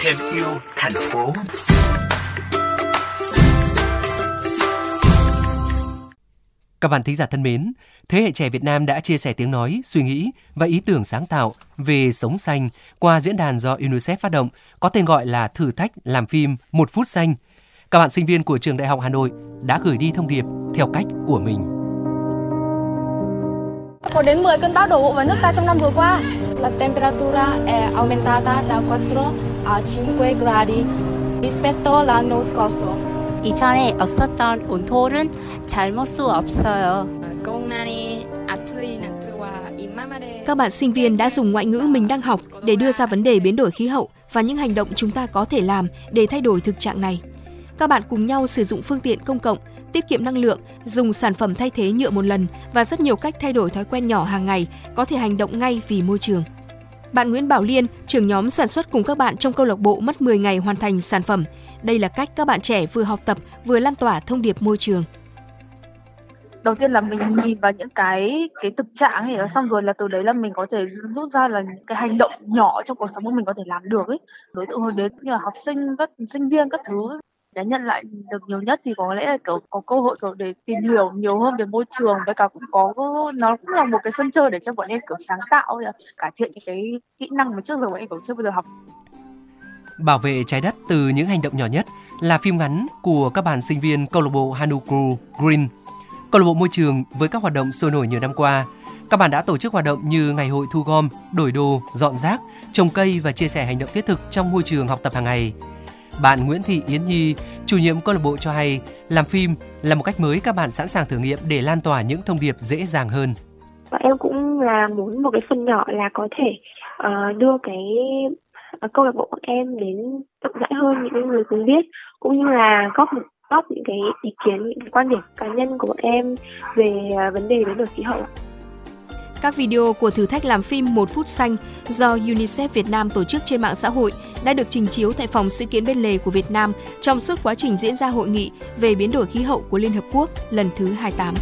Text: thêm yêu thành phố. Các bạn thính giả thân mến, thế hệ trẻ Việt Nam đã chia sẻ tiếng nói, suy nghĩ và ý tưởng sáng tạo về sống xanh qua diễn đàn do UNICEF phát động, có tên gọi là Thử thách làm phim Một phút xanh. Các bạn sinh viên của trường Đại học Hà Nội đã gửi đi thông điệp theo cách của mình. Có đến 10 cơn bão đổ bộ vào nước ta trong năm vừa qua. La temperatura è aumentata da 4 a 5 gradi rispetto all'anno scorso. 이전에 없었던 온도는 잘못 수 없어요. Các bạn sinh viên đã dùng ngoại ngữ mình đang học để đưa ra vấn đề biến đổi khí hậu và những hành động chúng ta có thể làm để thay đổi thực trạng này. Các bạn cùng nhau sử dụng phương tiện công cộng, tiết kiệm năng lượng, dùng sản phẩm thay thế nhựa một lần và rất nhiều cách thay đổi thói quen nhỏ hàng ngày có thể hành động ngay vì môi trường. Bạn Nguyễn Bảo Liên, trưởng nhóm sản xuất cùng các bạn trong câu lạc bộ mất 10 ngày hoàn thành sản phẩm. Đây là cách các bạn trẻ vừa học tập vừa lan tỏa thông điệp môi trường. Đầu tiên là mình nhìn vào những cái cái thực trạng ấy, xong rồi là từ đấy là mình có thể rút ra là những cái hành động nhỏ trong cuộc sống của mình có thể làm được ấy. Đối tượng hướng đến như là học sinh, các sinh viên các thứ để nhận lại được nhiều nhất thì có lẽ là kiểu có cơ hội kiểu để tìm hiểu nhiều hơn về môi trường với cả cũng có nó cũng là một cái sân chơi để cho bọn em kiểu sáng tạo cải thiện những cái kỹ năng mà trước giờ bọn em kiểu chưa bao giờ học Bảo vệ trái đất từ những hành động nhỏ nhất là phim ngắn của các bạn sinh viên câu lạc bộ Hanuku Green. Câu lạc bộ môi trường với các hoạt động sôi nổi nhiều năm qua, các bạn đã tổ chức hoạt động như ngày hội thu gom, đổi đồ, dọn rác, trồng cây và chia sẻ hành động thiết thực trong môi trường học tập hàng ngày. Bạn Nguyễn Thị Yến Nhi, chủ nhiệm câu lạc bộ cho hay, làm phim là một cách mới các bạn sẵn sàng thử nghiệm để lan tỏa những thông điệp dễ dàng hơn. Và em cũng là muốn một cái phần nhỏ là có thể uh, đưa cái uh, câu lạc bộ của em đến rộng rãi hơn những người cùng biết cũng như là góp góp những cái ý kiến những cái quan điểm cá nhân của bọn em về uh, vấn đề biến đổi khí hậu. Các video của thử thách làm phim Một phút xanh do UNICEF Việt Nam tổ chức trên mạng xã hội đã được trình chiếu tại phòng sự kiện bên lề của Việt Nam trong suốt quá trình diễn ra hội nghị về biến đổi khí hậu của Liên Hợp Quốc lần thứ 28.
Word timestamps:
thêm 0.00 0.16
yêu 0.34 0.46
thành 0.76 0.92
phố. 1.12 1.32
Các 6.80 6.88
bạn 6.88 7.02
thính 7.02 7.16
giả 7.16 7.26
thân 7.26 7.42
mến, 7.42 7.72
thế 8.08 8.22
hệ 8.22 8.32
trẻ 8.32 8.48
Việt 8.48 8.64
Nam 8.64 8.86
đã 8.86 9.00
chia 9.00 9.18
sẻ 9.18 9.32
tiếng 9.32 9.50
nói, 9.50 9.80
suy 9.84 10.02
nghĩ 10.02 10.30
và 10.54 10.66
ý 10.66 10.80
tưởng 10.80 11.04
sáng 11.04 11.26
tạo 11.26 11.54
về 11.76 12.12
sống 12.12 12.38
xanh 12.38 12.68
qua 12.98 13.20
diễn 13.20 13.36
đàn 13.36 13.58
do 13.58 13.76
UNICEF 13.76 14.16
phát 14.20 14.32
động, 14.32 14.48
có 14.80 14.88
tên 14.88 15.04
gọi 15.04 15.26
là 15.26 15.48
Thử 15.48 15.70
thách 15.70 15.92
làm 16.04 16.26
phim 16.26 16.56
Một 16.72 16.90
phút 16.90 17.08
xanh. 17.08 17.34
Các 17.90 17.98
bạn 17.98 18.10
sinh 18.10 18.26
viên 18.26 18.42
của 18.42 18.58
trường 18.58 18.76
Đại 18.76 18.88
học 18.88 19.00
Hà 19.02 19.08
Nội 19.08 19.30
đã 19.62 19.80
gửi 19.82 19.96
đi 19.96 20.10
thông 20.14 20.28
điệp 20.28 20.44
theo 20.74 20.86
cách 20.94 21.04
của 21.26 21.40
mình. 21.40 21.58
Có 24.14 24.22
đến 24.22 24.42
10 24.42 24.58
cơn 24.58 24.74
bão 24.74 24.88
đổ 24.88 25.02
bộ 25.02 25.12
vào 25.12 25.24
nước 25.24 25.36
ta 25.42 25.52
trong 25.56 25.66
năm 25.66 25.76
vừa 25.80 25.90
qua. 25.94 26.20
La 26.60 26.70
temperatura 26.78 27.58
è 27.66 27.90
aumentata 27.94 28.64
da 28.68 28.80
4 28.80 29.55
a 29.65 29.81
5 29.81 30.35
gradi 30.39 30.85
rispetto 31.41 31.97
all'anno 31.97 32.41
scorso. 32.43 33.11
이전에 33.43 33.95
없었던 33.99 34.69
온도는 34.69 35.31
잘못 35.65 36.05
수 36.05 36.29
없어요. 36.29 37.07
Các 40.45 40.57
bạn 40.57 40.71
sinh 40.71 40.93
viên 40.93 41.17
đã 41.17 41.29
dùng 41.29 41.51
ngoại 41.51 41.65
ngữ 41.65 41.79
mình 41.79 42.07
đang 42.07 42.21
học 42.21 42.41
để 42.63 42.75
đưa 42.75 42.91
ra 42.91 43.05
vấn 43.05 43.23
đề 43.23 43.39
biến 43.39 43.55
đổi 43.55 43.71
khí 43.71 43.87
hậu 43.87 44.09
và 44.31 44.41
những 44.41 44.57
hành 44.57 44.75
động 44.75 44.87
chúng 44.95 45.11
ta 45.11 45.25
có 45.25 45.45
thể 45.45 45.61
làm 45.61 45.87
để 46.11 46.25
thay 46.25 46.41
đổi 46.41 46.61
thực 46.61 46.79
trạng 46.79 47.01
này. 47.01 47.21
Các 47.77 47.87
bạn 47.87 48.01
cùng 48.09 48.25
nhau 48.25 48.47
sử 48.47 48.63
dụng 48.63 48.81
phương 48.81 48.99
tiện 48.99 49.19
công 49.19 49.39
cộng, 49.39 49.57
tiết 49.91 50.07
kiệm 50.07 50.23
năng 50.23 50.37
lượng, 50.37 50.59
dùng 50.83 51.13
sản 51.13 51.33
phẩm 51.33 51.55
thay 51.55 51.69
thế 51.69 51.91
nhựa 51.91 52.09
một 52.09 52.25
lần 52.25 52.47
và 52.73 52.85
rất 52.85 52.99
nhiều 52.99 53.15
cách 53.15 53.35
thay 53.39 53.53
đổi 53.53 53.69
thói 53.69 53.85
quen 53.85 54.07
nhỏ 54.07 54.23
hàng 54.23 54.45
ngày 54.45 54.67
có 54.95 55.05
thể 55.05 55.17
hành 55.17 55.37
động 55.37 55.59
ngay 55.59 55.81
vì 55.87 56.01
môi 56.01 56.17
trường. 56.17 56.43
Bạn 57.12 57.30
Nguyễn 57.30 57.48
Bảo 57.48 57.62
Liên, 57.62 57.86
trưởng 58.06 58.26
nhóm 58.26 58.50
sản 58.50 58.68
xuất 58.68 58.90
cùng 58.90 59.02
các 59.02 59.18
bạn 59.18 59.36
trong 59.36 59.52
câu 59.52 59.66
lạc 59.66 59.78
bộ 59.78 60.00
mất 60.00 60.22
10 60.22 60.38
ngày 60.38 60.58
hoàn 60.58 60.76
thành 60.76 61.00
sản 61.00 61.22
phẩm. 61.22 61.44
Đây 61.82 61.98
là 61.98 62.08
cách 62.08 62.30
các 62.36 62.46
bạn 62.46 62.60
trẻ 62.60 62.86
vừa 62.86 63.02
học 63.02 63.20
tập 63.24 63.38
vừa 63.64 63.78
lan 63.78 63.94
tỏa 63.94 64.20
thông 64.20 64.42
điệp 64.42 64.62
môi 64.62 64.76
trường. 64.76 65.04
Đầu 66.62 66.74
tiên 66.74 66.92
là 66.92 67.00
mình 67.00 67.20
nhìn 67.44 67.60
vào 67.60 67.72
những 67.72 67.88
cái 67.88 68.48
cái 68.62 68.70
thực 68.70 68.86
trạng 68.94 69.36
ấy, 69.36 69.48
xong 69.48 69.68
rồi 69.68 69.82
là 69.82 69.92
từ 69.92 70.08
đấy 70.08 70.24
là 70.24 70.32
mình 70.32 70.52
có 70.54 70.66
thể 70.70 70.86
rút 71.14 71.32
ra 71.32 71.48
là 71.48 71.60
những 71.60 71.86
cái 71.86 71.98
hành 71.98 72.18
động 72.18 72.32
nhỏ 72.40 72.82
trong 72.84 72.96
cuộc 72.96 73.10
sống 73.14 73.24
của 73.24 73.30
mình 73.30 73.44
có 73.44 73.54
thể 73.56 73.62
làm 73.66 73.88
được 73.88 74.06
ấy. 74.08 74.18
Đối 74.52 74.66
tượng 74.66 74.80
hướng 74.80 74.96
đến 74.96 75.12
như 75.22 75.32
là 75.32 75.38
học 75.44 75.52
sinh, 75.64 75.96
các 75.98 76.10
sinh 76.28 76.48
viên 76.48 76.68
các 76.68 76.80
thứ 76.88 77.20
để 77.56 77.64
nhận 77.64 77.82
lại 77.82 78.04
được 78.30 78.38
nhiều 78.46 78.62
nhất 78.62 78.80
thì 78.84 78.92
có 78.96 79.14
lẽ 79.14 79.26
là 79.26 79.36
kiểu 79.44 79.60
có 79.70 79.80
cơ 79.86 79.96
hội 80.00 80.16
kiểu 80.22 80.34
để 80.34 80.52
tìm 80.66 80.82
hiểu 80.82 81.10
nhiều 81.14 81.40
hơn 81.40 81.54
về 81.58 81.64
môi 81.64 81.84
trường 81.98 82.16
với 82.26 82.34
cả 82.34 82.48
cũng 82.48 82.62
có 82.72 82.92
nó 83.34 83.56
cũng 83.56 83.70
là 83.70 83.84
một 83.84 83.98
cái 84.02 84.12
sân 84.16 84.30
chơi 84.30 84.50
để 84.50 84.58
cho 84.58 84.72
bọn 84.72 84.88
em 84.88 85.00
kiểu 85.08 85.16
sáng 85.28 85.38
tạo 85.50 85.80
cải 86.16 86.30
thiện 86.36 86.50
những 86.54 86.62
cái 86.66 87.00
kỹ 87.18 87.28
năng 87.32 87.56
mà 87.56 87.60
trước 87.64 87.80
giờ 87.80 87.86
bọn 87.86 87.98
em 87.98 88.08
kiểu 88.08 88.20
chưa 88.26 88.34
bao 88.34 88.42
giờ 88.42 88.50
học 88.50 88.66
Bảo 89.98 90.18
vệ 90.18 90.42
trái 90.46 90.60
đất 90.60 90.74
từ 90.88 91.08
những 91.08 91.26
hành 91.26 91.42
động 91.42 91.56
nhỏ 91.56 91.66
nhất 91.66 91.86
là 92.20 92.38
phim 92.38 92.58
ngắn 92.58 92.86
của 93.02 93.30
các 93.30 93.42
bạn 93.42 93.60
sinh 93.60 93.80
viên 93.80 94.06
câu 94.06 94.22
lạc 94.22 94.28
bộ 94.28 94.52
Hanuku 94.52 95.18
Green. 95.40 95.68
Câu 96.30 96.40
lạc 96.40 96.44
bộ 96.44 96.54
môi 96.54 96.68
trường 96.70 97.04
với 97.18 97.28
các 97.28 97.42
hoạt 97.42 97.54
động 97.54 97.72
sôi 97.72 97.90
nổi 97.90 98.06
nhiều 98.06 98.20
năm 98.20 98.34
qua, 98.36 98.64
các 99.10 99.16
bạn 99.16 99.30
đã 99.30 99.42
tổ 99.42 99.56
chức 99.56 99.72
hoạt 99.72 99.84
động 99.84 100.08
như 100.08 100.32
ngày 100.32 100.48
hội 100.48 100.66
thu 100.72 100.80
gom, 100.80 101.08
đổi 101.32 101.52
đồ, 101.52 101.82
dọn 101.92 102.16
rác, 102.16 102.40
trồng 102.72 102.88
cây 102.88 103.20
và 103.20 103.32
chia 103.32 103.48
sẻ 103.48 103.64
hành 103.64 103.78
động 103.78 103.88
thiết 103.92 104.06
thực 104.06 104.20
trong 104.30 104.52
môi 104.52 104.62
trường 104.62 104.88
học 104.88 105.00
tập 105.02 105.14
hàng 105.14 105.24
ngày. 105.24 105.52
Bạn 106.22 106.38
Nguyễn 106.46 106.62
Thị 106.66 106.82
Yến 106.86 107.04
Nhi, 107.04 107.34
chủ 107.66 107.76
nhiệm 107.78 107.96
câu 108.04 108.14
lạc 108.14 108.20
bộ 108.24 108.36
cho 108.36 108.50
hay, 108.50 108.80
làm 109.08 109.24
phim 109.24 109.50
là 109.82 109.94
một 109.94 110.02
cách 110.02 110.20
mới 110.20 110.40
các 110.44 110.54
bạn 110.56 110.70
sẵn 110.70 110.88
sàng 110.88 111.06
thử 111.08 111.18
nghiệm 111.18 111.38
để 111.48 111.60
lan 111.60 111.78
tỏa 111.84 112.02
những 112.02 112.20
thông 112.26 112.38
điệp 112.40 112.54
dễ 112.58 112.76
dàng 112.76 113.08
hơn. 113.08 113.34
Và 113.90 113.98
em 114.00 114.18
cũng 114.18 114.60
là 114.60 114.88
muốn 114.96 115.22
một 115.22 115.30
cái 115.32 115.42
phần 115.48 115.64
nhỏ 115.64 115.84
là 115.86 116.08
có 116.14 116.28
thể 116.38 116.50
uh, 117.08 117.36
đưa 117.36 117.58
cái 117.62 117.84
uh, 118.84 118.92
câu 118.92 119.04
lạc 119.04 119.14
bộ 119.14 119.28
của 119.30 119.38
em 119.42 119.78
đến 119.78 119.96
rộng 120.44 120.56
rãi 120.60 120.70
hơn 120.82 120.94
những 121.02 121.28
người 121.28 121.44
cùng 121.48 121.64
biết 121.66 121.84
cũng 122.20 122.38
như 122.38 122.44
là 122.44 122.90
góp 122.94 123.08
góp 123.50 123.64
những 123.70 123.84
cái 123.86 123.96
ý 124.22 124.30
kiến 124.44 124.62
những 124.62 124.80
cái 124.80 124.90
quan 124.92 125.08
điểm 125.08 125.20
cá 125.36 125.46
nhân 125.46 125.78
của 125.78 125.86
bọn 125.86 125.96
em 125.96 126.34
về 126.76 127.10
uh, 127.12 127.34
vấn 127.34 127.48
đề 127.48 127.64
biến 127.66 127.76
đổi 127.76 127.86
khí 127.86 128.02
hậu. 128.02 128.22
Các 129.46 129.56
video 129.56 129.92
của 129.92 130.10
thử 130.10 130.26
thách 130.26 130.44
làm 130.44 130.62
phim 130.62 130.94
Một 130.94 131.10
phút 131.10 131.28
xanh 131.28 131.56
do 131.88 132.16
UNICEF 132.16 132.68
Việt 132.68 132.88
Nam 132.90 133.10
tổ 133.10 133.24
chức 133.24 133.42
trên 133.44 133.60
mạng 133.60 133.76
xã 133.76 133.88
hội 133.88 134.12
đã 134.44 134.52
được 134.52 134.66
trình 134.70 134.86
chiếu 134.86 135.12
tại 135.12 135.26
phòng 135.26 135.50
sự 135.50 135.66
kiện 135.66 135.84
bên 135.84 136.02
lề 136.02 136.18
của 136.18 136.30
Việt 136.30 136.50
Nam 136.50 136.72
trong 137.00 137.20
suốt 137.20 137.42
quá 137.42 137.54
trình 137.54 137.78
diễn 137.78 137.96
ra 137.96 138.08
hội 138.08 138.28
nghị 138.28 138.50
về 138.76 138.94
biến 138.94 139.10
đổi 139.10 139.26
khí 139.26 139.42
hậu 139.42 139.64
của 139.70 139.78
Liên 139.78 139.92
Hợp 139.92 140.04
Quốc 140.12 140.30
lần 140.50 140.70
thứ 140.76 140.86
28. 140.86 141.34